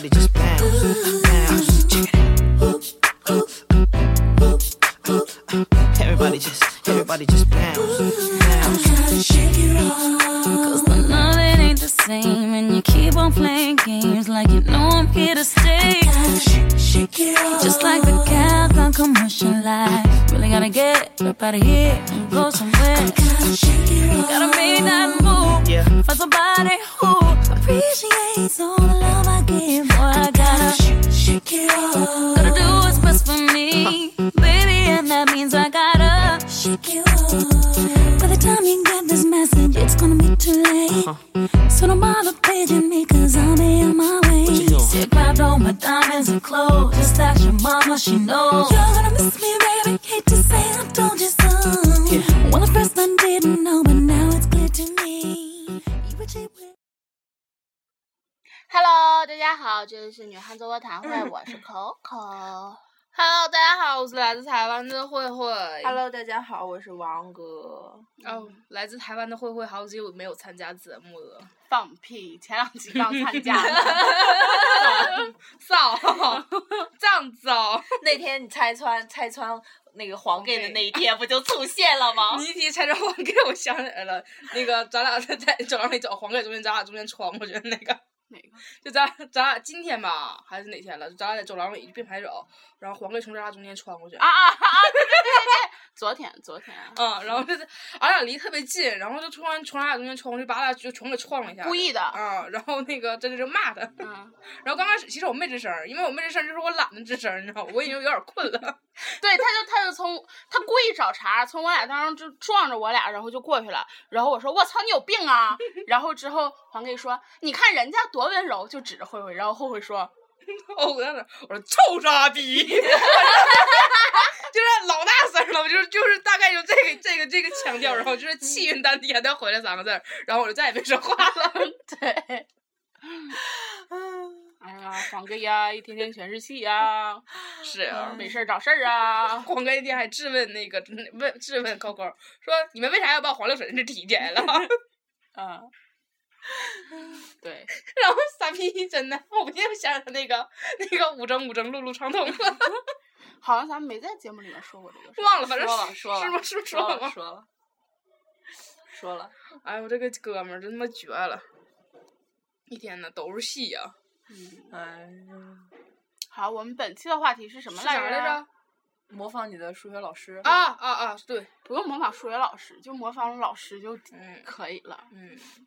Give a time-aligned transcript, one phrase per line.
[0.00, 0.59] party just bang.
[48.26, 48.70] Mama, she knows.
[48.70, 49.98] You're gonna miss me, baby.
[50.02, 51.48] Hate to say I told you so.
[52.10, 52.50] Yeah.
[52.50, 55.80] Well, at first I didn't know, but now it's clear to me.
[56.10, 56.76] You were cheap with-
[58.72, 62.76] Hello，大家好，这里是女汉子卧谈会，我是 Coco。
[63.22, 65.52] Hello，大家好，我是来自台湾的慧慧。
[65.84, 67.42] Hello，大家好，我是王哥。
[68.24, 71.38] 哦，来自台湾的慧慧好久没有参加节目了。
[71.68, 72.38] 放屁！
[72.38, 73.74] 前两集刚参加的，
[75.60, 75.98] 骚，
[76.98, 77.78] 这样子哦。
[78.02, 79.50] 那天你拆穿拆穿
[79.92, 82.36] 那个黄 gay 的那一天，不就出现了吗？
[82.40, 88.00] 你一提拆穿黄给我想起来了，那个咱俩在在走廊里走，黄给中间，咱俩中间穿过去的那个。
[88.30, 88.48] 哪个？
[88.82, 91.10] 就咱咱俩今天吧，还是哪天了？
[91.10, 92.46] 就咱俩在走廊里并排走，
[92.78, 94.16] 然后黄哥从咱俩中间穿过去。
[94.16, 94.56] 啊啊啊！
[95.94, 97.66] 昨天昨天嗯，然后就是
[97.98, 101.64] 俺俩离特别近，然后就突然从俺俩中间穿过去，把俺俩就全给撞了一下。
[101.64, 102.00] 故意的。
[102.16, 104.32] 嗯、然后那个真的就骂他，嗯，
[104.64, 107.72] 然后刚开始其实我没吱声，因为我没吱声，就是我懒得吱声，你知道吗？
[107.74, 108.58] 我已经有点困了。
[109.20, 110.16] 对，他就他就从
[110.50, 113.86] 他故意找茬，从我俩当中就撞着我俩，然后就过去了。
[114.08, 115.56] 然后我说我操，你有病啊！
[115.86, 120.10] 然后之后黄哥说，你看人家多温柔，就指着慧慧，然后慧慧说，哦，
[120.76, 122.86] 我在那，我说臭傻逼， 就是
[124.88, 131.52] 老大声了，就是就是大概就这个这个这个腔调，然后就是气运丹田的回来三个字儿，然后我就再也没说话了。
[132.00, 132.46] 对。
[134.60, 137.16] 哎呀，黄哥呀，一天天全是气呀，
[137.64, 139.40] 是啊，没事儿找事儿啊。
[139.40, 142.04] 黄哥那天还质问那个问质问高高
[142.40, 144.42] 说你们为啥要把黄六婶这提起来了？
[145.38, 145.62] 嗯，
[147.40, 147.66] 对，
[148.02, 152.34] 然后傻逼真的，我不禁想起那个那个五征五征路路畅通了，
[153.40, 155.20] 好像咱们没在节目里面说过这个事。
[155.22, 156.42] 忘了，反正说了是说了是吗？
[156.42, 157.44] 是不是说了说了
[158.92, 159.30] 说了，
[159.64, 161.40] 哎呦，我这个哥们儿真他妈绝了！
[162.66, 163.94] 一天呢都是戏呀、
[164.28, 164.78] 嗯，哎
[165.28, 165.34] 呀，
[166.28, 168.46] 好，我们本期的话题是什么是啥来来着？
[169.08, 171.16] 模仿你的数学老师啊啊啊！
[171.26, 175.02] 对，不用模仿数学老师，就模仿老师就嗯可以了。
[175.10, 175.66] 嗯，嗯，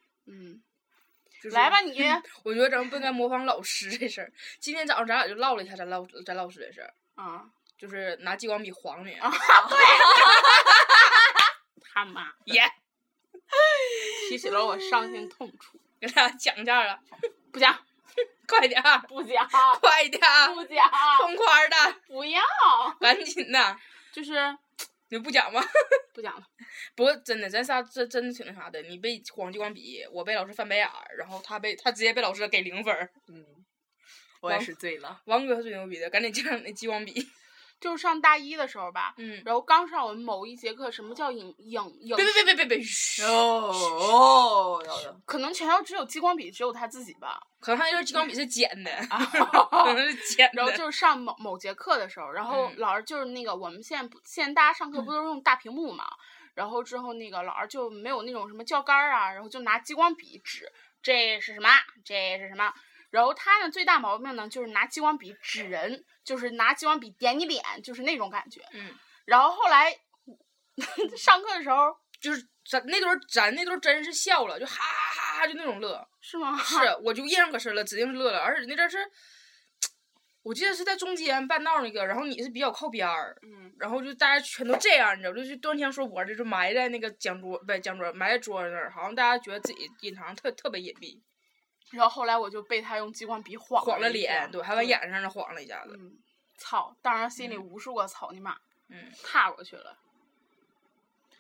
[1.42, 2.02] 就是来吧你。
[2.44, 4.32] 我觉得咱们不应该模仿老师这事儿。
[4.60, 7.44] 今天早上咱俩就唠了一下咱老咱老师的事儿，啊，
[7.78, 9.30] 就是拿激光笔晃你啊。
[11.94, 12.64] 他妈耶，
[14.30, 15.80] 提起了我伤心痛处。
[16.00, 17.00] 给大家讲一下啊，
[17.52, 17.78] 不讲，
[18.48, 19.48] 快点儿，不讲，
[19.80, 21.76] 快点儿，不讲，痛快的，
[22.08, 22.42] 不要，
[23.00, 23.78] 赶紧的。
[24.12, 24.58] 就是
[25.14, 25.62] 你不讲吗？
[26.12, 26.44] 不讲了。
[26.96, 28.82] 不过真的，咱仨真真的挺那啥的。
[28.82, 33.12] 你被黄激光笔，我被老师翻白眼儿，然后他被他直接被老师给零分儿。
[33.28, 33.46] 嗯，
[34.42, 35.22] 我也是醉了。
[35.26, 37.14] 王哥是最牛逼的，赶紧讲讲那激光笔。
[37.84, 42.16] 就是上大一的时候吧，嗯，然后刚上我们某一节课，什么叫影影影？
[42.16, 43.70] 别别别别别别，嘘哦
[44.10, 44.82] 哦，
[45.26, 47.38] 可能全校只有激光笔，只有他自己吧。
[47.60, 48.92] 可能他那根激光笔是剪的，
[49.70, 50.62] 可能是剪的。
[50.62, 56.06] 然后就是上某某节课的时候，然后嗯老师就是那个我们现在不现在大家上课不都是用大屏幕嘛，
[56.54, 60.72] 然后之后那个老师就没有那种什么教杆儿啊，然后就拿激光笔指
[61.02, 61.70] 这是什么，
[62.06, 62.74] 这是什么。
[63.10, 68.62] 然后他呢最大毛病呢就是拿激光笔指人，就是拿激光笔点你脸，就是那种感觉。
[68.74, 68.94] 嗯，
[69.26, 69.96] 然后后来
[71.18, 76.08] 上课的时候就是咱那段儿咱那段儿真是笑了，就哈哈哈哈就那种乐。
[76.22, 76.58] 是吗？
[76.64, 78.40] 是，我就印象可深了，指定是乐了。
[78.40, 78.98] 而且那阵儿是，
[80.42, 91.20] 我记得是在中间半道儿那个，然后你是比较靠边儿，嗯，然后就大家全都这样，你知道，就是端枪说活，就埋在那个讲桌，不是讲桌，埋在桌子那儿，好像大家觉得自己隐藏特特别隐蔽，
[91.92, 96.18] 然后后来我就被他用激光笔晃晃了脸，对，还把眼上那晃了一下子，嗯，
[96.58, 96.96] 操！
[97.02, 98.56] 当时心里无数个操你妈，
[98.90, 99.98] 嗯，踏过去了。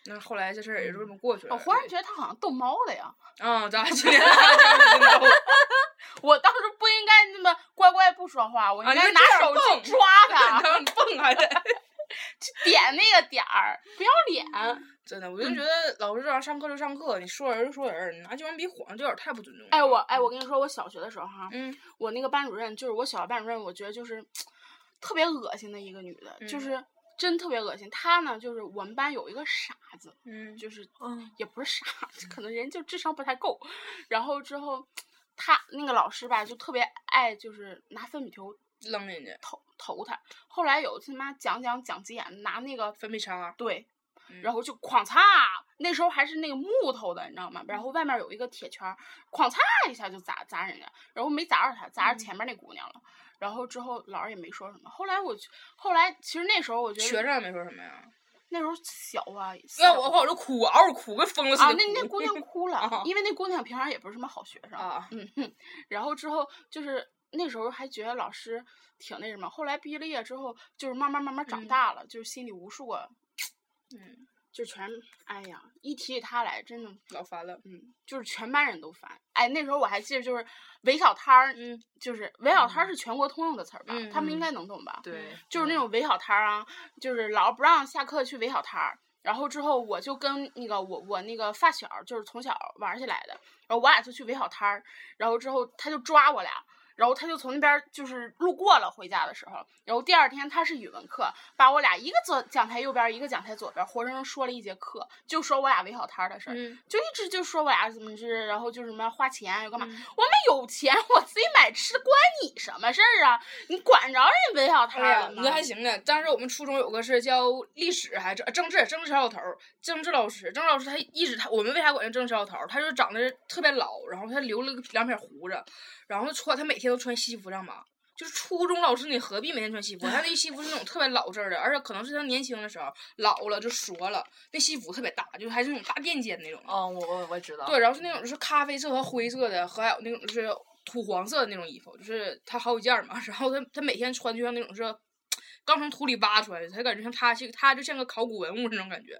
[0.06, 1.56] 那后来这事儿也就这么过去了。
[1.56, 3.10] 我忽然觉得他好像逗猫了呀！
[3.40, 4.28] 嗯，咱俩今天逗。
[6.22, 10.00] 我当时不应该那么乖乖不说话，我应该拿手蹦去抓
[10.30, 10.60] 他。
[10.62, 11.48] 然后你蹦还得，
[12.64, 14.46] 点那个点儿，不要脸。
[15.06, 15.70] 真的，我就觉得
[16.00, 19.70] 老师让上课就上课，你说人就说人，你拿鸡毛笔晃，这有点太不尊重了。
[19.72, 24.24] 哎，我哎，我跟你说，我小学的时候哈，嗯我那个班主任就是我小学班主任，我觉得就是
[25.02, 26.86] 特别恶心的一个女的，就嗯是
[27.18, 27.90] 真特别恶心。
[27.90, 33.60] 她呢，就是我们班有一个傻子，嗯就是嗯也不是傻，可能人就智商不太够。
[34.08, 34.88] 然后之后，
[35.36, 38.56] 他那个老师吧，就特别爱就是拿粉笔头
[38.92, 40.20] 扔进去投投他。
[40.48, 43.88] 后来有一次妈讲讲讲急眼，拿那个粉笔擦，对，
[44.30, 45.20] 嗯然后就哐嚓，
[45.78, 47.64] 那时候还是那个木头的，你知道吗？
[47.68, 48.88] 然后外面有一个铁圈，
[49.32, 49.58] 哐嚓
[49.90, 53.02] 一下就砸砸人家，然后没砸着他，砸着前面那姑娘了。
[53.40, 54.90] 然后之后老师也没说什么。
[54.90, 58.04] 后来我去，后来其实那时候我觉得学生也没说什么呀。
[58.50, 59.52] 那时候小啊，
[59.82, 64.78] 要我的话我就哭，嗷嗷哭，跟疯了似的啊，那那姑娘哭了， 啊因为那姑娘平常也不是什么好学生。
[64.80, 65.56] 啊，嗯哼，
[65.90, 68.64] 然后之后就是那时候还觉得老师
[69.00, 73.10] 挺那什么，后来毕了业之后，就是慢慢慢慢长嗯大了，就是心里无数个，
[73.96, 74.88] 嗯，就全，
[75.26, 77.60] 哎呀，一提起他来，真的，老烦了。
[77.66, 79.12] 嗯，就是全班人都烦。
[79.34, 80.46] 哎，那时候我还记得，就是
[80.84, 83.94] 围小摊儿，嗯，就是围小摊儿是全国通用的词儿吧？
[84.12, 85.00] 他们应该能懂吧？
[85.04, 86.66] 对，就是那种围小摊儿啊，
[87.02, 88.98] 就是老师不让下课去围小摊儿。
[89.24, 93.34] 然后之后我就跟那个我我那个发小就是从小玩起来的，
[93.68, 94.84] 然后我俩就去围小摊儿，
[95.18, 96.52] 然后之后他就抓我俩，
[96.96, 112.08] 然后他就从那边儿就是路过了回家的时候，然后第二天他是语文课，把我俩一个坐讲台右边，一个讲台左边，活生生说了一节课，就说我俩围小摊儿的事儿，嗯就一直就说我俩怎么是，然后就什么花钱又干嘛，嗯我们有钱我自己买吃，关
[112.42, 113.40] 你什么事儿啊？
[113.68, 115.42] 你管着人围小摊儿了，吗？
[115.44, 115.98] 那还行呢。
[116.00, 122.68] 当时我们初中有个是叫历史还是政治，政治小老头儿，政治老师，政治老师他一直他我们为啥管他政治小老头儿？
[122.68, 125.64] 他就长得特别老，然后他留了个两撇胡子，
[126.08, 127.76] 然后他穿他每天都穿西服上班。
[128.16, 130.06] 就是初中老师，你何必每天穿西服？
[130.06, 132.86] 他那西服是那种特别老式儿的，而且可能是他年轻的时候
[133.18, 136.72] 老了就缩了，那西服特别大，就还是那种大垫肩那种的。
[136.72, 137.66] 嗯，我我我知道。
[137.66, 140.48] 对，然后是那种就是咖啡色和灰色的，和还有那种就是
[140.86, 143.20] 土黄色的那种衣服，就是他好几件儿嘛。
[143.26, 144.84] 然后他他每天穿就像那种是
[145.66, 149.14] 刚从土里挖出来的，他感觉像他是他就像个考古文物那种感觉。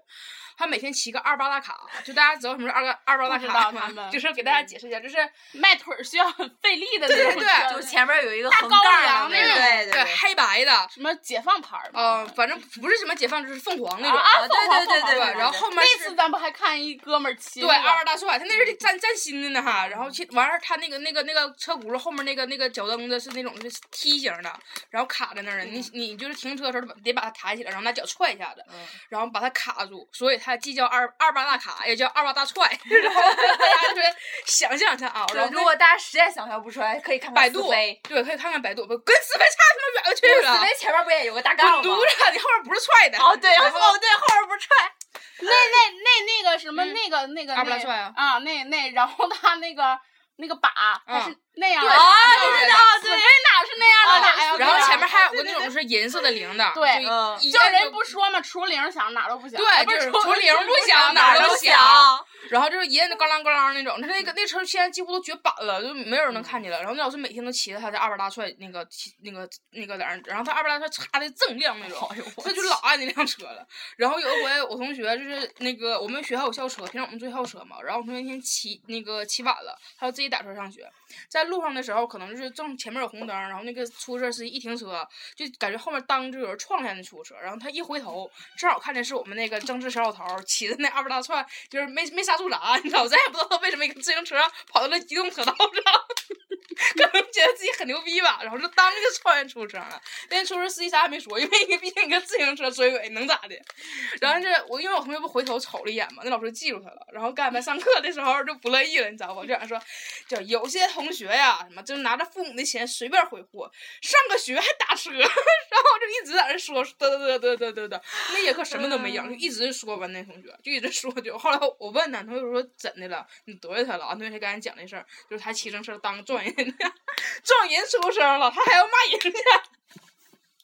[0.56, 3.38] 他每天骑个二八大卡，就大家知道什么是二八二八大
[3.72, 4.08] 卡吗？
[4.12, 5.16] 就是给大家解释一下，就是
[5.54, 10.04] 迈腿儿需要很费力的那种对对对车 就前面有一个大高横杠粱那种对对对。
[10.16, 12.00] 黑白的，什么解放牌儿吧？
[12.00, 14.16] 呃，反正不是什么解放，就是凤凰那种。
[14.16, 24.56] 啊啊，对对对凤凰凤凰对，对对然后后面那次咱不还看一哥们儿骑对，二八大帅，他那是占占新的呢哈，然后去完事儿，他那个那个那个车轱辘后面那个那个脚蹬子是那种是梯形的，
[24.90, 32.68] 然后卡在那儿的，你你就是停车的时候得把它抬起来，然后拿脚踹一下子，嗯然后把它卡住，所以它既叫二二八大卡，也叫二八大踹，
[33.02, 34.08] 然后大家就是
[34.46, 37.68] 想象一下啊，然，后如果大家实在想象不出来，可以看看百度。
[37.68, 41.82] 对，可以看看百度，不跟死飞差他妈远了去了死飞前面不也有个大杠吗？
[41.82, 44.92] 滚犊子，你后面不是踹的，哦，对，哦对，后面不是踹。
[45.40, 49.98] 那那那那个什么嗯那个那个那二八大帅啊啊那那然后他那个
[50.36, 50.68] 那个把
[51.06, 52.04] 还是嗯那样的，对啊，
[52.40, 54.56] 对对对对死飞哪是那样的哪呀？
[54.58, 57.04] 然后前面还有个那种是银色的铃铛，对
[57.50, 62.26] 就人不说嘛，除铃响哪都不响，对就是除铃不不响哪都响响。
[62.50, 66.78] 然后就是一摁就咣啷咣啷那种，他那个那车现在几乎都绝版了，就没有人能看见了。
[66.78, 72.06] 然后那老师每天都骑着他的二百大帅那个骑那个那个在那，然后他二百大帅擦的锃亮那种，
[72.44, 73.66] 他就老爱那辆车了。
[73.96, 80.86] 然后有一回我同学就是那个我们学校有校车，平常我们坐校车嘛，然后我同学那天骑那个骑晚了，他就自己打车上学，
[81.30, 94.36] 在路上的时候可能就是正前面有红灯，然后那个出租车司机一停车，就感觉后面当就有人撞下那出租车，然后他一回头，正好看见是我们那个政治小老头儿骑的那二八大串，就是没没刹住闸，你知道， 咱也不知道他为什么一个自行车
[94.68, 95.68] 跑到了机动车道上，
[96.96, 100.00] 可能觉得自己很牛逼吧，然后就当就撞下出租车了。
[100.30, 103.54] 那出租车司机啥也没说，因为毕竟一个自行车追尾能咋的？
[104.20, 109.44] 然后这我因为我同学不回头瞅了一眼嘛，那老师记住他了，然后干嘛上课的时候就不乐意了，你知道不？
[109.44, 109.80] 就想说，
[110.26, 113.70] 就有些同学呀，什么就拿着父母的钱随便挥霍，
[114.02, 115.28] 上个学还打车， 然后
[116.00, 123.26] 就一直在那说嘚嘚嘚嘚嘚嘚嘚，那节课什么都没讲，就一直说完那同学，就一直说就后来我问他，同学说怎的了？
[123.46, 124.06] 你得罪他了？
[124.06, 126.92] 俺同学赶紧讲那事儿，就是他骑自行车当撞人家，
[127.42, 129.38] 撞人出声了，他还要骂人家。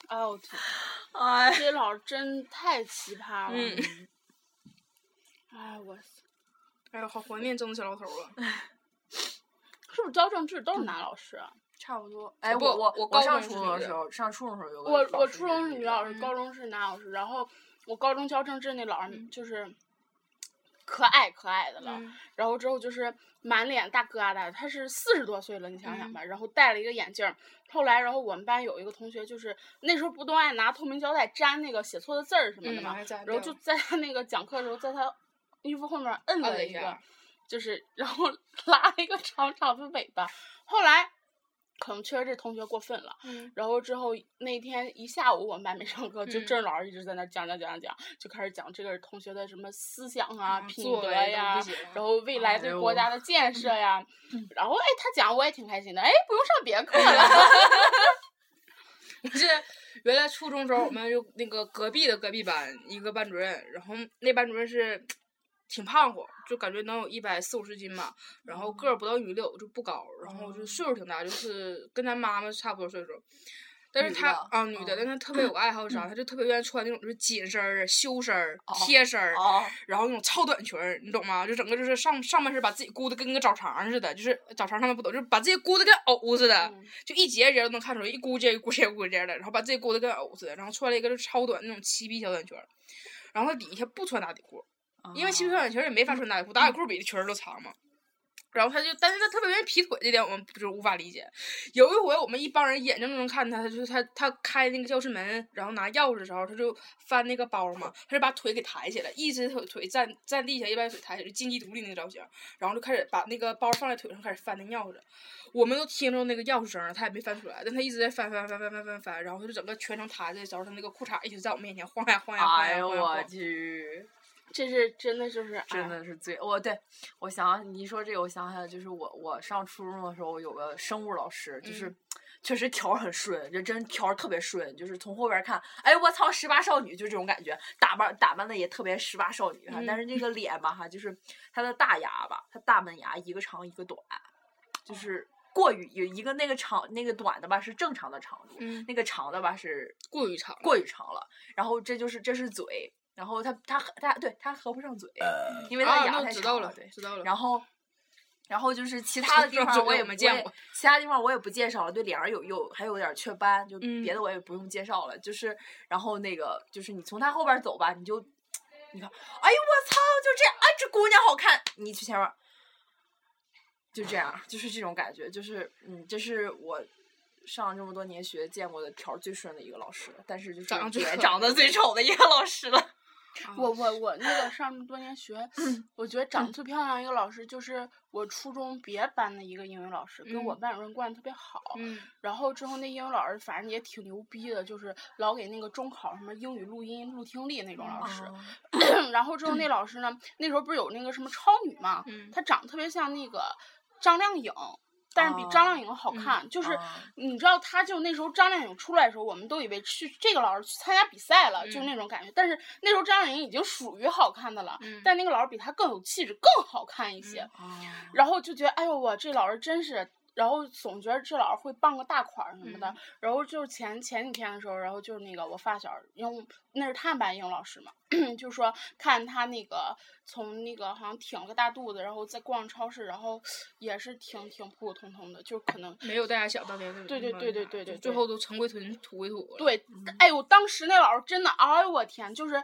[0.09, 0.61] 哎呦我天，
[1.13, 3.53] 哎，这老师真太奇葩了。
[3.55, 4.09] 嗯，
[5.53, 6.03] 哎我操，
[6.91, 8.65] 哎呦，好怀念政治小老头儿啊！
[10.01, 11.53] 是不是教政治都是男老师啊？
[11.79, 12.35] 差不多。
[12.41, 17.49] 哎，我我我高上中的初中的时候，上初中的时候有个我我初中是女女老师，高中是男老师，然后
[17.87, 19.75] 我高中教政治那老师就是
[20.85, 21.93] 可矮可矮的了。
[21.99, 27.37] 嗯然后之后就是满脸大疙瘩的，他是四十多岁了，你想想吧，然后戴了一个眼镜儿。
[27.71, 35.15] 后来，然后我们班有一个同学，就是那时候不都爱拿透明胶带粘那个写错的字儿什么的嗯嘛，然后就在他那个讲课的时候，在他
[35.63, 37.03] 衣服后面摁了一个摁了一下，
[37.51, 38.31] 就是然后
[38.67, 40.27] 拉了一个长长的尾巴。
[40.65, 41.11] 后来
[41.81, 43.51] 可能确实这同学过分了，嗯。
[43.57, 46.47] 然后之后那天一下午我们班没上课，就嗯。
[46.47, 51.59] 郑老师一直在那讲讲讲讲讲，就开始讲这个同学的什么思想啊、啊品德呀
[51.93, 54.01] 然后未来对国家的建设呀，
[54.55, 57.29] 然后哎他讲我也挺开心的，哎不用上别课了，
[59.25, 59.47] 我 是
[60.05, 65.05] 原来初中时候，我们就那个隔壁的隔壁班一个班主任，然后那班主任是
[65.71, 68.13] 挺胖乎，就感觉能有一百四五十斤吧，
[68.45, 73.13] 然后个儿不到一米六，就不高，然后就岁数挺大，就是跟咱妈妈差不多岁数。
[73.93, 76.09] 但是她啊，女的，嗯但她特别有个爱好是啥？
[76.09, 81.45] 她就特别愿意穿那种就是紧身儿、修身儿、贴身儿，哦，然后那种超短裙儿，你懂吗？
[81.45, 92.65] 就整个就是上上半身把自己箍的跟个澡堂似的，就是澡堂他们不懂，就是把自己箍的跟藕似的，嗯就一节一节都能看出来，一箍节一箍节一箍节的，然后把自己箍的跟藕似的，然后穿了一个就超短那种齐臂小短裙儿，
[93.33, 94.65] 然后她底下不穿打底裤，
[95.15, 97.73] 因为齐臂小短裙也没法穿打底裤，打底裤比裙儿都长嘛。
[98.53, 101.25] 然后他就，但是他特别愿意劈腿，这点我们就是无法理解。
[101.73, 106.77] 有一回，我们一帮人眼睁睁看他，他就是他他开那个教室门，然后拿钥匙的时候，他就
[107.07, 112.21] 翻那个包嘛，他就把腿给抬起来，一只腿腿站站地下，一把腿抬起来，金鸡独立那个造型，
[112.59, 114.97] 然后就开始把那个包放在腿上，开始翻那钥匙。
[115.53, 123.31] 我们都听着那个钥匙声了，他也没翻出来，但他一直在翻翻翻翻翻翻翻，然后他就整个全程抬着，然后他那个裤衩一直在我面前晃呀晃呀晃哎呦我呀晃呀我。
[123.31, 124.09] 去，
[124.53, 126.79] 这是真的就是真哎的是最我对
[127.19, 131.89] 我想想你一说这个，我想起来就是我我上初中的时候有个生物老师，就是。
[131.89, 131.97] 嗯
[132.43, 141.15] 确实条儿很顺，就真条儿特别顺，就是从后边儿看，哎我操，十八少女就这种感觉，打扮打扮的也特别十八少女哈，但是嗯那个脸吧哈，就是
[141.53, 144.01] 她的大牙吧，她大门牙一个长一个短，
[144.87, 150.57] 就是过于有一个那个长那个短的吧是正常的长度，嗯，那个长的吧是过于长。
[150.63, 151.21] 过于长了，
[151.55, 155.07] 然后这就是这是嘴，然后他他他对他合不上嘴，
[155.69, 157.23] 因为他啊，牙那我知道了对，，知道了。
[157.25, 157.63] 然后。
[158.49, 165.17] 然后就是其 他的地方我也没见过其他地方我也不介绍了，对脸上有有还有点儿雀斑，就嗯别的我也不用介绍了。
[165.21, 168.19] 就是然后那个就是你从他后边走吧，你就
[168.91, 172.29] 你看，哎呦我操，就这样，哎这姑娘好看，你去前面，
[173.93, 176.83] 就这样，就是这种感觉，就是嗯，这是我
[177.47, 182.91] 上这么多年学见过的条儿最顺的一个老师，但是就是长得最可脸长得最 丑的一个老师了。
[183.45, 185.49] 啊我我我那个上这么多年学，
[185.97, 191.63] 我觉得长得最漂亮一个老师就是我初中别班的一个英语老师，跟我嗯班主任关系特别好。
[191.77, 198.23] 嗯然后之后那英语老师反正也挺牛逼的，就是老给那个中考什么英语录音、录听力那种老师。
[198.25, 198.39] 哦
[199.13, 203.43] 然后之后那老师呢，那时候不是有那个什么超女嘛，嗯她长得特别像那个
[204.01, 204.53] 张靓颖。
[205.15, 206.81] 但是比张靓颖好嗯看，就是哦。
[207.17, 212.33] 你知道，她就那时候张靓颖出来的时候，我们都以为去这个老师去参加比赛了，就是那种感觉。
[212.35, 215.01] 但是那时候张靓颖已经属于好看的了，嗯。
[215.05, 217.41] 但那个老师比她更有气质，更好看一些。
[217.41, 217.69] 哦。
[218.13, 220.11] 然后就觉得，哎呦我这老师真是，
[220.41, 222.89] 然后总觉得这老师会傍个大款儿什么的。
[222.89, 227.93] 嗯然后就是前前几天的时候，然后就是那个我发小，因为那是他们班英语老师嘛，
[228.39, 229.95] 就说看他那个
[230.25, 233.43] 从那个好像挺个大肚子，然后在逛超市，然后
[233.79, 239.85] 也是挺挺普普通通的，就可能没有大家想当年那种对对对对对对最后都尘归尘，土归土了，对，
[240.19, 242.63] 哎呦，当时那老师真的，哎呦我天，就是。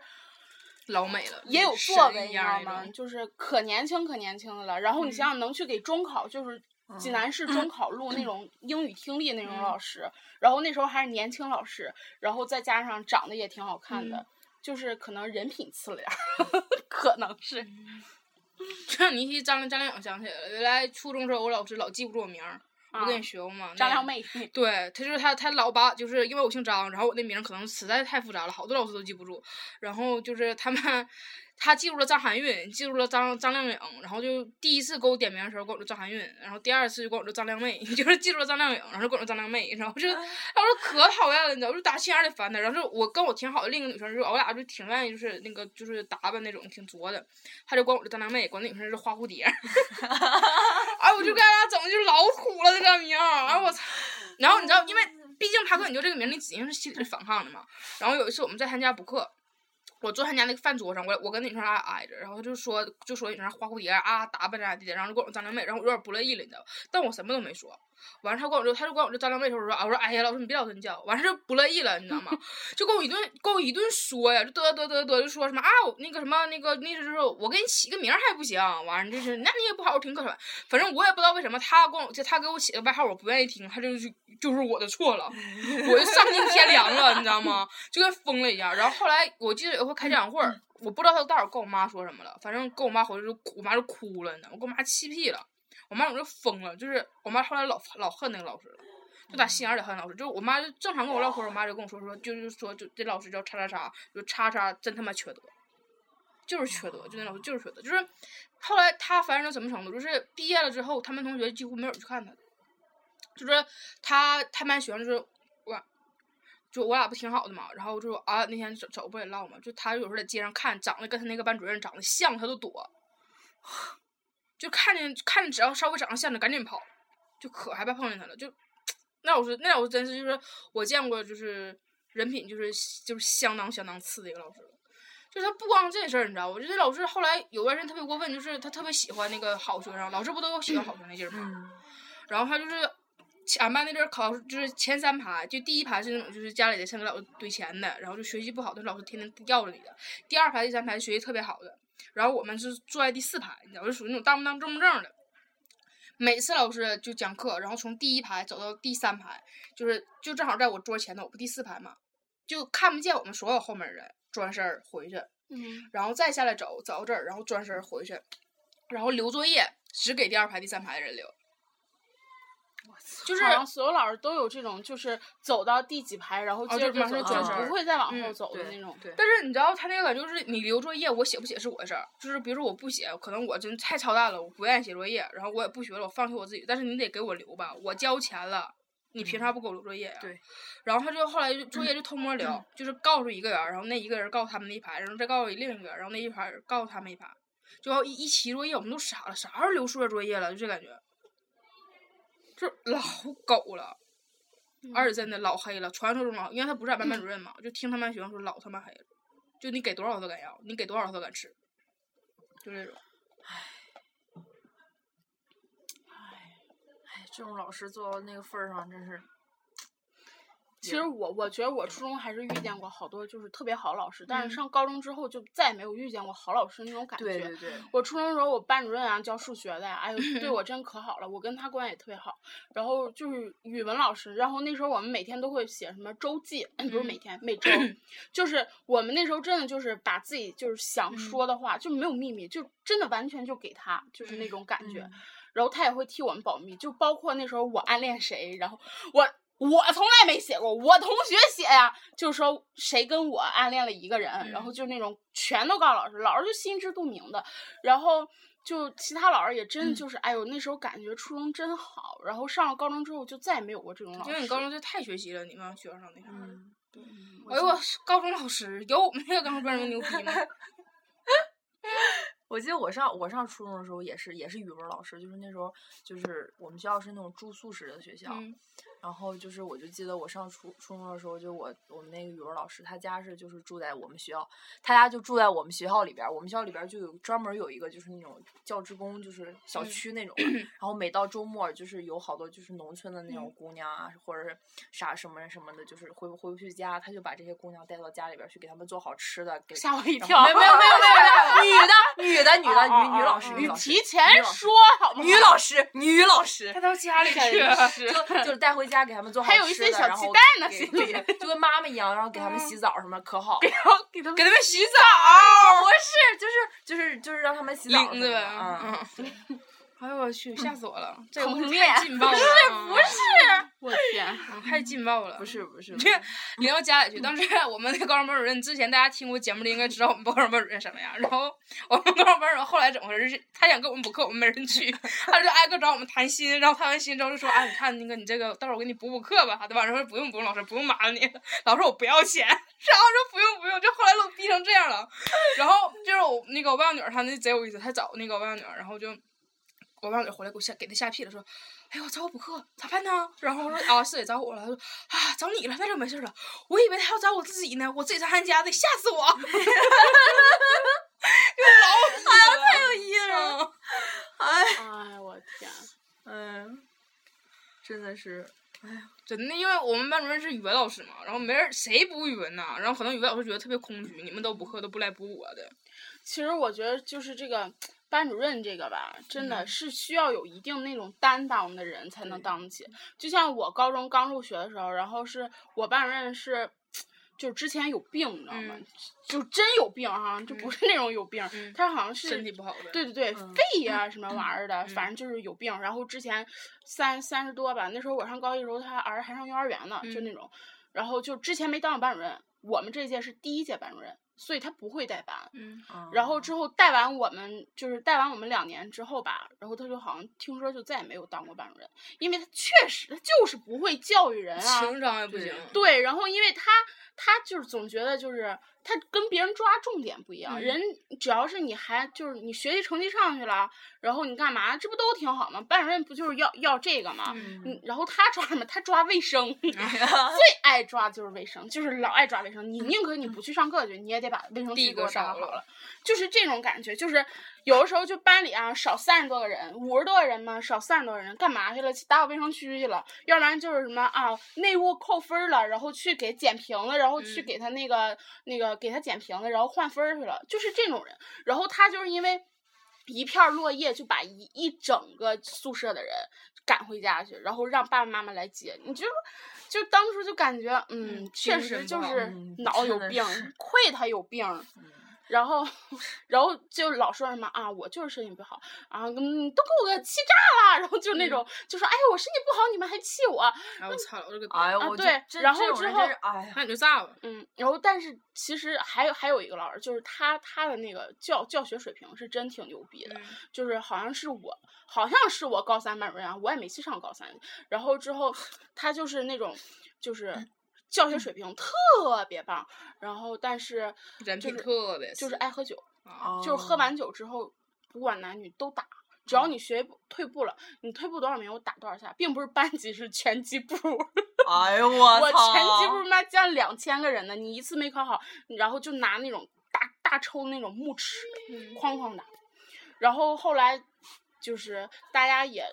[0.88, 2.86] 老美了，也有神作为，你一知道吗？
[2.94, 4.80] 就是可年轻可年轻的了。
[4.80, 6.62] 然后你嗯想想，能去给中考，就是
[6.98, 10.08] 济南市中考录那种英语听力那种嗯老师，
[10.40, 14.26] 然后那时候还是年轻老师，然后再加上长得也挺好看的，嗯
[14.62, 17.62] 就是可能人品次了点儿， 可能是。
[17.62, 18.02] 嗯
[18.88, 22.58] 这你一提张张靓颖想起来了，原来初中时候我老师老记不住我名儿，
[22.90, 23.74] 我跟啊你学过吗？
[23.76, 29.42] 张靓妹，对，他就是他，他老把就是因为我姓张，然后我那名儿可能实在太复杂了，好多老师都记不住。
[29.78, 31.06] 然后就是他们，
[31.58, 42.60] 他记住了张含韵，记住了张张靓颖，然后就第一次给我点名的时候管我叫张含韵，然后第二次就管我叫张靓妹， 就是记住了张靓颖，然后就管我叫张靓妹，然后就，然后就可讨厌了，你知道，我就打心眼里烦他。
[42.60, 47.26] 然后就我跟我挺好的另一个女生，就是我俩就挺愿意就是那个就是打扮那种挺作的，
[47.66, 49.42] 他就管我叫张靓妹，管那女生是花蝴蝶。
[51.00, 53.82] 哎，我就给俺俩整的就老土了这个名儿，哎我操！
[54.38, 55.02] 然后你知道，因为
[55.38, 57.64] 毕竟他跟你就这个名儿，你指定是心里是反抗的嘛。
[57.98, 59.30] 然后有一次我们在他家补课，
[60.00, 66.66] 我坐他家那个饭桌上，我我跟那女生俩挨着，然后就说就说女生花蝴蝶啊打扮咋地的，然后就管我张靓妹，然后我有点不乐意了，你知道吧？
[66.90, 67.70] 但我什么都没说。
[68.22, 72.32] 完了他管我就他就管我这张良背头说啊，我说哎呀老师你别老这叫，完事儿就不乐意了，你知道吗？
[72.76, 80.36] 就跟我一顿跟我一顿说呀，就嘚嘚嘚嘚就说什么啊我那个什么那个那时候我给你起个名儿还不行，完了就是那你也不好好听课程，
[80.68, 84.08] 反正我也不知道为什么他管我就他给我起个外号我不愿意听，他就就
[84.40, 85.30] 就是我的错了，
[85.90, 87.66] 我就丧尽天良了，你知道吗？
[87.90, 88.74] 就跟疯了一样。
[88.74, 94.54] 然后后来我记得有一回开家长会儿，我不知道他到底跟我妈说什么了，反正跟我妈回去就哭，我妈就哭了，你知道吗？
[94.54, 95.40] 我跟我妈气屁了。
[95.88, 98.78] 我妈我就疯了，就是我妈后来老老恨那个老师了，
[99.30, 100.14] 就打心眼里恨老师。
[100.14, 105.42] 就我妈就正常跟我唠嗑，我妈就跟我说说，就是说就这老师叫叉叉叉，就叉叉真他妈缺德，
[106.46, 107.80] 就是缺德，就那老师就是缺德。
[107.82, 108.08] 就是
[108.60, 112.32] 后来他烦人到什么程度，就是毕业了之后，他们同学几乎没有去看他，
[113.36, 113.64] 就是
[114.02, 115.24] 他他班学生就是
[115.64, 115.82] 我。
[116.68, 122.90] 就我俩不挺好的嘛，然后就啊那天走走不也唠嘛，就他有时候在街上看长得跟他那个班主任长得像，他都躲。
[124.58, 126.80] 就看见看着只要稍微长得像的赶紧跑，
[127.40, 128.36] 就可害怕碰见他了。
[128.36, 128.52] 就
[129.22, 130.38] 那老师那老师真是就是
[130.72, 131.78] 我见过就是
[132.12, 132.72] 人品就是
[133.04, 134.70] 就是相当相当次的一个老师了。
[135.28, 141.70] 就是他不光这事儿，你知道，我觉得这老师后来有段时间特别过分，就是他特别喜欢那个好学生，老师不都有喜欢好学生那劲儿吗？
[142.28, 142.90] 然后他就是
[143.58, 149.94] 俺班那阵儿考就是前三排，就第一排是那种就是家里的先给老师堆钱的，然后就学习不好的老师天天要着你的。
[150.26, 151.78] 第二排、第三排学习特别好的。
[152.14, 155.14] 然后我们是坐在第四排，你知道，就属于那种当不当正不正的。
[156.18, 159.42] 每次老师就讲课，然后从第一排走到第三排，
[159.76, 161.96] 就是就正好在我桌前头，我不第四排嘛，
[162.46, 165.16] 就看不见我们所有后面人，转身儿回去，
[165.50, 168.18] 嗯，然后再下来走，走到这儿，然后转身儿回去，
[168.88, 171.34] 然后留作业只给第二排、第三排的人留。
[173.24, 178.96] 就是好像所有老师都有这种，就是走到第几排，然后接着哦就马上转身儿不会再往后走的那种。
[179.02, 182.06] 对，但是你知道他那个感觉就是你留作业，我写不写是我的事儿。
[182.20, 186.64] 就是比如说我不写，可能我真太操蛋了，我不愿意写作业，然后我也不学了，我放弃我自己。
[186.66, 188.68] 但是你得给我留吧，我交钱了，
[189.12, 190.38] 你凭啥不给我留作业呀、对。
[190.84, 197.26] 然后他就后来就作业就偷摸留， 就是告诉一个人儿，然后那一个人告诉他们那一排，然后再告诉另一个人，然后那一排人告诉他们一排，
[197.82, 200.52] 就要一一齐作业，我们都傻了，啥时候留数学作业了？
[200.52, 200.88] 就这感觉，
[202.56, 203.00] 就老
[203.46, 203.96] 狗了。
[204.94, 209.04] 而且真的老黑了，传说中老，因为他不是俺班班主任嘛，就听他们学生说老他妈黑了，
[209.60, 211.52] 就你给多少他都敢要，你给多少他都敢吃，
[212.62, 212.94] 就这种。
[213.42, 213.62] 唉，
[216.06, 216.14] 唉，
[217.04, 219.20] 唉，这种老师做到那个份儿上，真是
[220.90, 227.24] 其实我我觉得我初中还是遇见过好多就是特别好的老师，但嗯是上高中之后就再也没有遇见过好老师那种感觉。
[227.24, 232.38] 对对对，我初中的时候，我班主任啊教数学的呀，哎呦对我 真可好了，我跟他关系也特别好。
[232.74, 237.70] 然后就是语文老师，然后那时候我们每天都会写什么周记，嗯不是每天每周，
[238.32, 245.00] 就是我们那时候真的就是把自己就是想说的话就没有秘密，就真的完全就给他，就是那种感觉。
[245.00, 245.12] 嗯
[245.56, 248.78] 然后他也会替我们保密，就包括那时候我暗恋谁，然后
[249.14, 249.26] 我
[249.58, 257.42] 我从来没写过，我同学写呀，就是说谁跟我暗恋了一个人，然后就那种全都告诉老师，老师就心知肚明的，
[257.82, 258.26] 然后
[258.66, 264.30] 就其他老师也真的就是，哎呦那时候感觉初中真好，然后上了高中之后就再也没有过这种老师。
[264.30, 266.28] 因为你高中就太学习了，你们学校上那啥。
[266.30, 266.74] 嗯，
[267.50, 270.32] 哎呦我高中老师有我们那个高中班主任牛逼吗？
[272.48, 275.72] 我记得我上我上初中的时候也是也是语文老师，就是那时候
[276.04, 278.54] 就是我们学校是那种住宿式的学校，嗯。
[279.02, 284.48] 然后就是我就记得我上初初中的时候，就我我们那个语文老师他家是就是住在我们学校，
[284.82, 290.34] 他家就住在我们学校里边儿，我们学校里边儿就有专门有一个就是那种教职工，就是小嗯区那种。
[290.36, 293.54] 的，然后每到周末就是有好多就是农村的那种嗯。
[293.56, 294.58] 姑娘啊，或者是
[294.90, 300.98] 啥什么什么的，就是回回不去家，他就把这些姑娘带到家里边儿去给他们做好吃的，给吓我一跳，没有没有没有
[301.62, 304.70] 没有，女的女的女的哦女女老哦师，你提女前说
[305.00, 305.22] 好吗？
[305.22, 313.58] 女老师女老师带，到家里去，就就是带回家给他们做好还有一吃的，些小鸡然后蛋呢心里就跟妈妈一样，然后给他们洗澡什么可好。
[314.12, 314.90] 给他们给他们洗澡，
[315.80, 316.52] 不是，就是
[316.84, 317.98] 就是就是让他们洗澡。
[318.12, 319.60] 嗯，嗯。
[319.98, 321.16] 哎呦我去，吓死我了！
[321.32, 322.36] 这个太劲爆了，
[322.86, 325.38] 不是不是，我天，太劲爆了。
[325.38, 326.20] 不是不是，这是
[326.58, 327.20] 领到家里去。
[327.20, 331.18] 当时 我们那个高中班主任，之前大家听过节目的应该知道我们高中班主任什么样。
[331.18, 331.50] 然后
[331.88, 333.30] 我们高中班主任后来怎么回事？
[333.30, 334.90] 是他想给我们补课，我们没人去，
[335.24, 336.60] 他就挨个找我们谈心。
[336.60, 339.82] 然后谈完心之后就说：“哎，你看那个你这个，到时候我给你补补课吧。”对吧？
[339.86, 341.20] 然后说：“不用不用，老师不用麻烦你。”
[341.64, 345.08] 老师说：“我不要钱。”然后说：“不用不用。”就后来都逼成这样了。
[345.56, 349.16] 然后就是我那个我外甥女儿，她那贼有意思，她找那个我外甥女儿，然后就。
[350.02, 351.44] 我外甥女儿回来给我吓给他吓屁了，说
[351.90, 354.74] ：“哎呦，找我补课咋办呢？”然后我说：“啊，是得找我了。”他说
[355.08, 356.34] ：“啊，找你了，那就没事了。
[356.68, 359.26] 我以为他要找我自己呢，我自己在他家得吓死我。
[361.56, 361.88] ”又老
[362.30, 363.72] 哎呀，太有意思了。
[364.36, 365.70] 哎哎我天，
[366.24, 366.86] 嗯，
[367.82, 368.46] 真的是，
[368.82, 375.68] 哎呀真的，因为我们班主任是语文老师嘛，然后没人谁补语文呐，然后可能语文老师觉得特别空虚，你们都补课都不来补我的。
[376.22, 377.72] 其实我觉得就是这个
[378.08, 382.86] 班主任这个吧，真的嗯是需要有一定那种担当的人才能当起。
[383.18, 386.70] 就像我高中刚入学的时候，然后是我班主任是，
[387.36, 388.76] 就之前有病，你知道吗？
[388.76, 388.86] 嗯
[389.28, 392.90] 就真有病哈、就不是那种有病，嗯他好像是身体不好的。
[392.92, 395.76] 对对对，嗯肺呀、什么玩意儿的，嗯反正就是有病。
[395.80, 396.46] 然后之前
[396.84, 400.48] 三三十多吧，那时候我上高一的时候，他儿子还上幼儿园呢，就嗯那种。
[400.92, 405.36] 然后就之前没当过班主任，我们这届是第一届班主任，所以他不会带班。
[405.52, 414.80] 嗯，然后之后带完我们就是带完我们两年之后吧，然后他就好像听说就再也没有当过班主任，因为他确实他就是不会教育人啊。
[414.80, 415.52] 情商也不行。
[415.72, 416.70] 对，然后因为他
[417.16, 420.80] 他就是总觉得就是他跟别人抓重点不一样，嗯人
[421.18, 423.68] 只要是你还就是你学习成绩上去了，
[424.00, 425.60] 然后你干嘛，这不都挺好吗？
[425.68, 427.32] 班主任不就是要要这个吗？
[427.34, 428.64] 嗯嗯，然后他抓什么？
[428.64, 429.70] 他抓卫生， 最
[430.62, 432.72] 爱抓就是卫生，就是老爱抓卫生。
[432.72, 435.64] 你宁可你不去上课去，你也得把卫生第一区给我打扫好了。
[436.04, 437.24] 就是这种感觉，就是
[437.66, 441.92] 有的时候就班里啊少三十多个人，五十多个人嘛，少三十多个人干嘛去了？
[441.92, 451.12] 去打扫卫生区去了，要不然就是什么啊内务扣分了，然后去给捡瓶子，然后去嗯给他那个、那个给他捡瓶子，然后换分去了，就是这种人。
[451.44, 452.40] 然后他就是因为
[453.06, 456.14] 一片落叶就把一一整个宿舍的人
[456.64, 458.78] 赶回家去，然后让爸爸妈妈来接。
[458.84, 459.04] 你就
[459.68, 463.24] 就当时就感觉，嗯，嗯确实就是嗯脑有病
[463.56, 464.46] 亏他有病。
[465.28, 465.66] 然后，
[466.26, 468.60] 然后就老说什么啊，我就是身体不好，
[468.90, 473.42] 然后嗯，都给我气炸了，然后就那种、就说，哎呀，我身体不好，你们还气我，
[473.80, 477.16] 哎我操，我这个哎我就对然后之后哎呀，那你就炸了。
[477.22, 483.24] 嗯，然后但是其实还有还有一个老师，就是他他的那个教教学水平是真挺牛逼的，嗯。
[483.52, 487.28] 就是好像是我好像是我高三班主任啊，我也没去上高三，
[487.68, 488.34] 然后之后
[488.74, 489.56] 他就是那种
[490.00, 490.36] 就是
[490.88, 492.66] 教学水平特别棒，
[493.00, 493.94] 然后但是
[494.24, 497.52] 人品特别就是爱喝酒，啊就是喝哦完酒之后
[497.92, 498.86] 不管男女都打。
[499.26, 503.74] 只要你学步退步了，你退步多少名我打多少下，并不是班级是全级部。
[504.48, 505.52] 哎呦我我操！
[505.52, 508.20] 全级不是妈将两千个人呢，你一次没考好，
[508.56, 512.24] 然后就拿那种大大抽那种木尺，嗯哐哐打。
[513.00, 513.82] 然后后来
[514.40, 515.66] 就是大家也。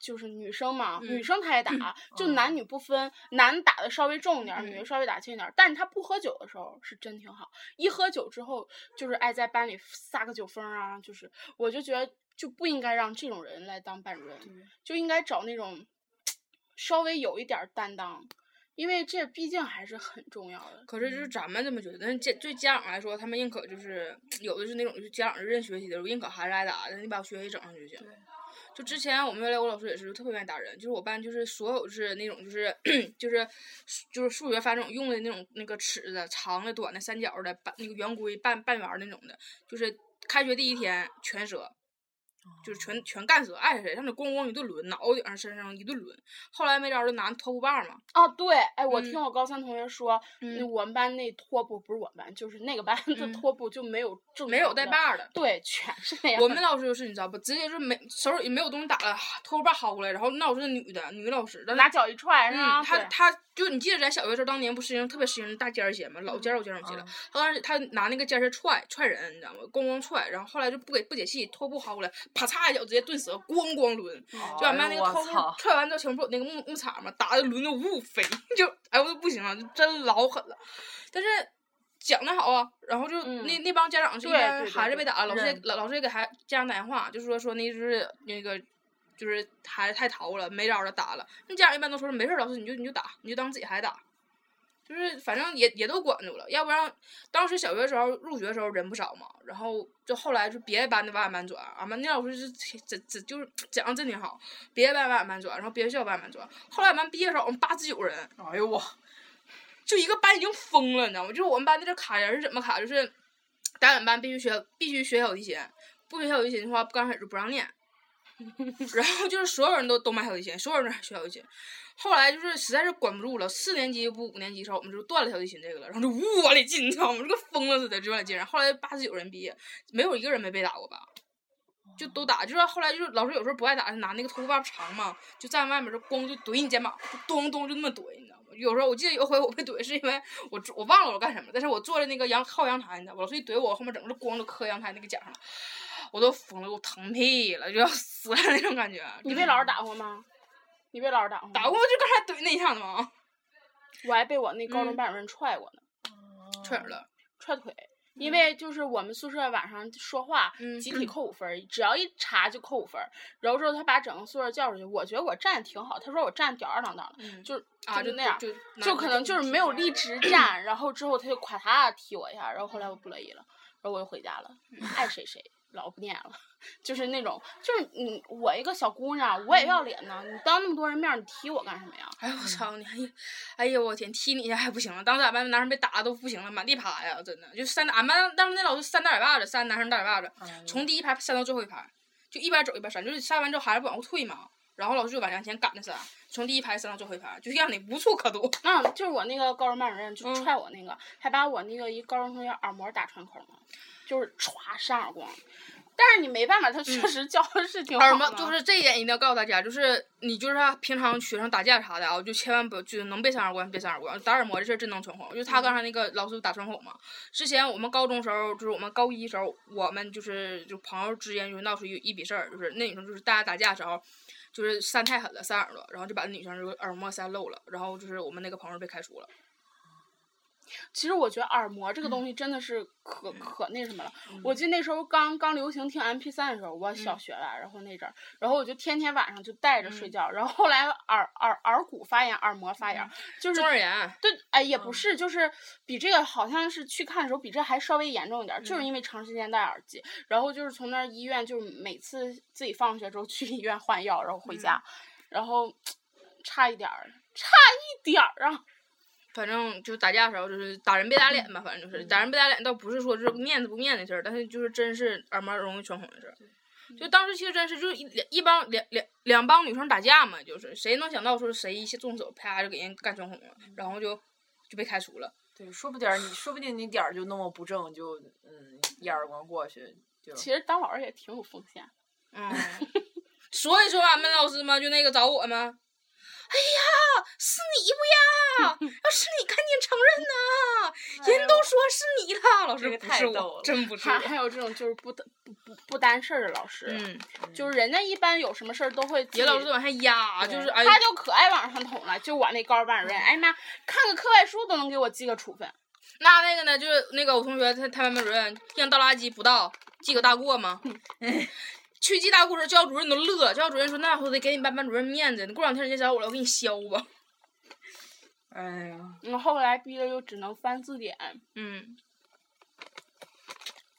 [0.00, 5.52] 就是女生嘛，女嗯生她也打，就男女不分，男打的稍微重一点儿，女的嗯稍微打轻一点儿。
[5.54, 14.38] 但是他不喝酒的时候是真挺好，一喝酒之后就是爱在班里撒个酒疯啊，就是我就觉得就不应该让这种人来当班主任，
[14.82, 15.86] 就应该找那种
[16.76, 18.26] 稍微有一点儿担当，
[18.74, 20.82] 因为这毕竟还是很重要的。
[20.86, 27.98] 可是就是咱们这么觉得，但是家对家长来说，他们认可就是 有的是那种就是家长是认学习的，认可孩子挨打的，你把我学习整上就行。
[28.80, 32.74] 就之前我们原来我老师也是特别愿意打人，就是我班就是所有是那种就是
[33.18, 33.46] 就是
[34.10, 39.38] 就是数学反正用的那种那个尺子，长的、短的、三角的、半那个圆规、半半圆那种的，
[39.68, 39.94] 就是
[40.26, 41.70] 开学第一天全折。
[42.64, 46.14] 就是全全干死，爱谁谁，上那咣咣一顿抡，脑袋顶上身上一顿抡。
[46.52, 55.28] 后来没招儿就拿拖布棒嘛，啊，对，哎，我嗯听我高三同学说，嗯我们班那拖布不是我们班，就是那个班的嗯拖布就没有正没有带把儿的。
[55.32, 56.42] 对，全是那 样。
[56.42, 62.80] 我们老师就是你知道不，直接就是没手里没有东西打了，拖布棒薅过来，然后那老师是女的，女老师，拿脚一踹是吧？
[62.80, 66.20] 嗯，他对他就你记得咱小学时候当年不实行特别实行大尖儿鞋吗？
[66.22, 69.60] 老尖儿老尖儿我记得，他当时他拿那个尖儿鞋踹踹人，你知道吗？
[69.72, 74.22] 咣咣踹，然后后来就不给不解气，拖布薅过来，啪嚓一脚直接顿折，咣咣抡，
[74.58, 78.22] 就俺们班那个拖布踹完之后，前面不有那个木木铲嘛，打的抡的呜呜飞，
[78.56, 80.56] 就哎我都不行了，就真老狠了，
[81.12, 81.28] 但是。
[82.02, 88.58] 讲的好啊，然后就嗯那、那帮家长是一对般对对对孩子被打了，老师也老老师也给孩家长打电话，就说说那就是那个
[89.20, 91.26] 就是孩子太淘了，没招儿了打了。
[91.46, 94.02] 那家长一般都说是没事儿，老师你就你就打，你就当自己孩子打，
[94.82, 96.90] 就是反正也也都管住了，要不然
[97.30, 104.40] 当时小学时候入学的时候人不少嘛，然后就后来就别的班的往俺班转，俺们那老师是挺这这就是讲的真挺好，
[104.72, 108.82] 别的班往俺班转，然后别的学校往俺班转，后来俺们毕业的时候我们八十九人，哎呦我，
[109.84, 111.28] 就一个班已经疯了，你知道吗？
[111.28, 112.80] 就是我们班那这卡人是怎么卡？
[112.80, 113.12] 就是
[113.78, 115.58] 打俺班必须学必须学小提琴，
[116.08, 117.68] 不学小提琴的话，刚开始就不让念。
[118.94, 121.44] 然后就是所有人都都买小提琴，所有人学小提琴。
[121.96, 127.18] 后来就是实在是管不住了，四年级不五年级时候，我们就断了小提琴这个了，然后就呜往里进，你知道吗？
[127.20, 128.34] 就跟疯了似的就往里进。
[128.36, 129.54] 然后来八十九人毕业，
[129.92, 130.98] 没有一个人没被打过吧？
[131.98, 138.44] 就都打，就是后来就是老师有时候不爱打，拿那个拖把长嘛，就站外面就咣就怼你肩膀，就咚咚就那么怼，你知道吗？
[138.54, 143.20] 有时候我记得有回我被怼是因为我我忘了我干什么，但是我坐在那个阳靠阳台，你知道吗？
[143.20, 145.34] 老师一怼我，后面整个就咣就磕阳台那个角上了，
[146.12, 149.04] 我都疯了，我疼屁了，就要死了那种感觉。
[149.24, 150.24] 你被老师打过吗？
[150.92, 151.52] 你被老师打过吗？
[151.54, 153.12] 打过就刚才怼那一下子吗，
[154.08, 155.80] 我还被我那高中嗯班主任踹过呢，
[156.64, 157.08] 踹哪了？
[157.38, 157.74] 踹腿。
[158.14, 163.00] 因为就是我们宿舍晚上说话，嗯集体扣五分儿，只要一查就扣五分。
[163.38, 173.42] 然后之后他把整个宿舍叫出去，我觉得我站的挺好，他说我站得吊儿郎当的，嗯就啊，就那样，就就可能就是没有立直站，然后之后他就咵嚓踢我一下，然后后来我不乐意了，
[173.80, 174.50] 然后我就回家了，
[174.96, 175.40] 爱谁谁，
[175.72, 176.32] 老不念了，
[176.82, 182.08] 就是那种，就是你我一个小姑娘，我也要脸呢，你当那么多人面你踢我干什么呀？
[182.18, 182.84] 哎呦我操你！
[182.84, 183.10] 哎呀，
[183.56, 190.32] 哎呀我天，踢你一下还不行了，当时俺班男生被打的都不行了，满地爬呀，真的就扇俺班当时那老师扇大嘴巴子，扇男生大嘴巴子，
[190.66, 191.88] 从第一排扇到最后一排，
[192.30, 195.96] 就一边走一边扇，就是扇完之后孩子不往后退嘛，然后老师就往前赶着扇，
[196.28, 198.50] 从第一排扇到最后一排，就让你无处可躲。
[198.64, 203.48] 嗯，就是我那个高中班主任就嗯踹我那个，还把我那个一高中同学耳膜打穿孔了，
[204.10, 205.30] 就是歘扇耳光。
[205.96, 208.10] 但是你没办法，他确实教的是挺好的。
[208.10, 215.28] 嗯耳膜就是这一点一定要告诉大家，就是你就是啊平常学生打架啥的啊，就千万不就是能别扇耳光别扇耳光，打耳膜这事儿真能穿孔。
[215.30, 216.94] 就是他刚才那个老师打穿孔嘛，
[217.30, 224.02] 之前我们高中时候，就是我们高一时候，我们就是就朋友之间就闹出一一笔事儿，就是那女生就是大家打架的时候。
[224.52, 229.28] 就是扇太狠了，扇耳朵，然后就把那女生就耳膜扇漏了，然后就是我们那个朋友被开除了。
[230.92, 234.12] 其实我觉得耳膜这个东西真的是可、可那什么了。
[234.44, 243.08] 我记得那时候刚刚流行听 M P 三的时候，我小学了，然后那阵儿，然后我就天天晚上就戴着睡觉，然后后来耳耳耳骨发炎、耳膜发炎，
[243.40, 245.50] 就是中耳炎，对，哎，也不是，就是
[245.84, 254.82] 比这个好像是去看的时候比这还稍微严重一点，嗯就是因为长时间戴耳机，然后就是从那儿医院，就是每次自己放学之后去医院换药，然后回家，
[255.28, 255.74] 然后
[256.44, 258.60] 差一点儿，差一点儿啊，
[259.40, 266.34] 反正就打架的时候就是打人别打脸吧，反正就是打人别打脸，倒不是说是面子不面子的事儿，但是就是真是耳膜容易穿孔的事儿。
[266.98, 274.14] 就当时其实真是就是一两一帮两两两帮女生打架嘛，就是谁能想到说谁一下动手啪就给人干穿孔了，然后就
[274.68, 275.32] 就被开除了。
[275.56, 280.34] 对，说不点儿你说不定你点儿就那么不正，就嗯一耳光过去就。
[280.34, 281.82] 其实当老师也挺有风险。
[282.32, 282.52] 嗯，
[283.50, 285.72] 所以说俺们老师嘛，就那个找我们，
[286.50, 288.76] 哎呀，是你不呀？
[289.04, 290.92] 要 是你赶紧承认呐、
[291.38, 294.08] 人都说是你了，老师这个不是我，太逗了真不是。
[294.08, 295.22] 还还有这种就是不不
[295.64, 297.18] 不不担事儿的老师，嗯，
[297.54, 303.52] 就是人家一般有什么事儿都会自己别老师往下压，就是哎，他就可爱往上捅了，就我那高班主任，哎呀妈，
[303.86, 305.72] 看个课外书都能给我记个处分。
[306.18, 310.80] 那那个呢，就是那个我同学他他们班主任让倒垃圾不倒，记个大过吗？
[312.00, 317.06] 去记大过时，教导主任都乐，教导主任说那我得给你班班主任面子，你过两天人家找我了，我给你削吧。
[318.50, 321.16] 哎呀，我后后来逼的就只能翻字典，
[321.54, 321.96] 嗯，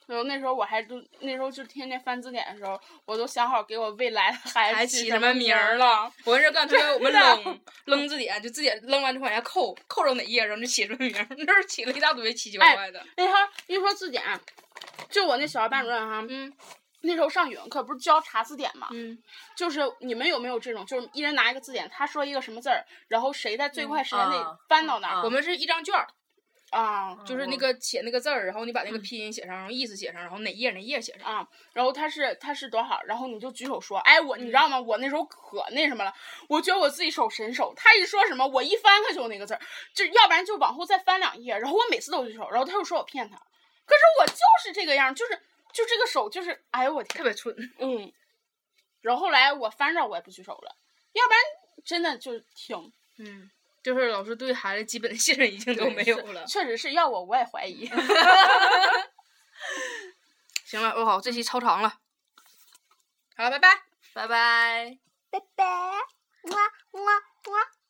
[0.07, 6.11] 然后那时候我还都那时候就天天翻字典的时候，我都想好给我未来的孩子起什么名名儿了。
[6.25, 13.01] 我跟这跟同学我们 扔扔字典，就字典扔完之后往下扣，扣着哪页，然后就起什么名儿，那 儿起了一大堆奇奇怪怪的。
[13.15, 14.21] 那时候一说字典，
[15.09, 16.51] 就我那小学班主任哈，嗯
[17.01, 19.17] 那时候上语文课不是教查字典嘛，嗯，
[19.55, 26.07] 就是你们有没有这种，就是一人拿一个字典，他说一个什么字儿，然后谁在最快时间内啊翻到哪儿啊我们是一张卷儿，
[26.71, 31.27] 啊就是那个写那个字儿，然后你把那个拼音写上，然后意思写上，然后哪页哪页写上。
[31.37, 34.79] 啊，然后他是他是多少，然后你就举手说，哎我你知道吗？
[34.79, 36.13] 我那时候可那什么了，
[36.47, 39.61] 我觉得我自己手神手，他一说什么我一翻开就有那个字儿，
[39.93, 43.35] 就要不然就往后再翻两页，然后我每次都举手，然后他又说我骗他，
[43.85, 45.37] 可是我就是这个样，就是
[45.73, 48.11] 就这个手就是，哎呦我天特，别蠢，嗯，
[49.01, 50.75] 然后后来我翻着我也不举手了，
[51.13, 51.41] 要不然
[51.83, 53.49] 真的就挺，嗯，
[53.83, 56.45] 就是老师对孩子基本的信任已经都没有了。
[56.45, 57.89] 确实是要我我也怀疑。
[60.65, 61.99] 行了，我好，这期超长了，
[63.35, 63.83] 好了，拜拜。
[64.13, 64.97] 拜拜。
[65.29, 65.65] 拜拜，
[66.43, 66.57] 么
[66.91, 67.80] 么么。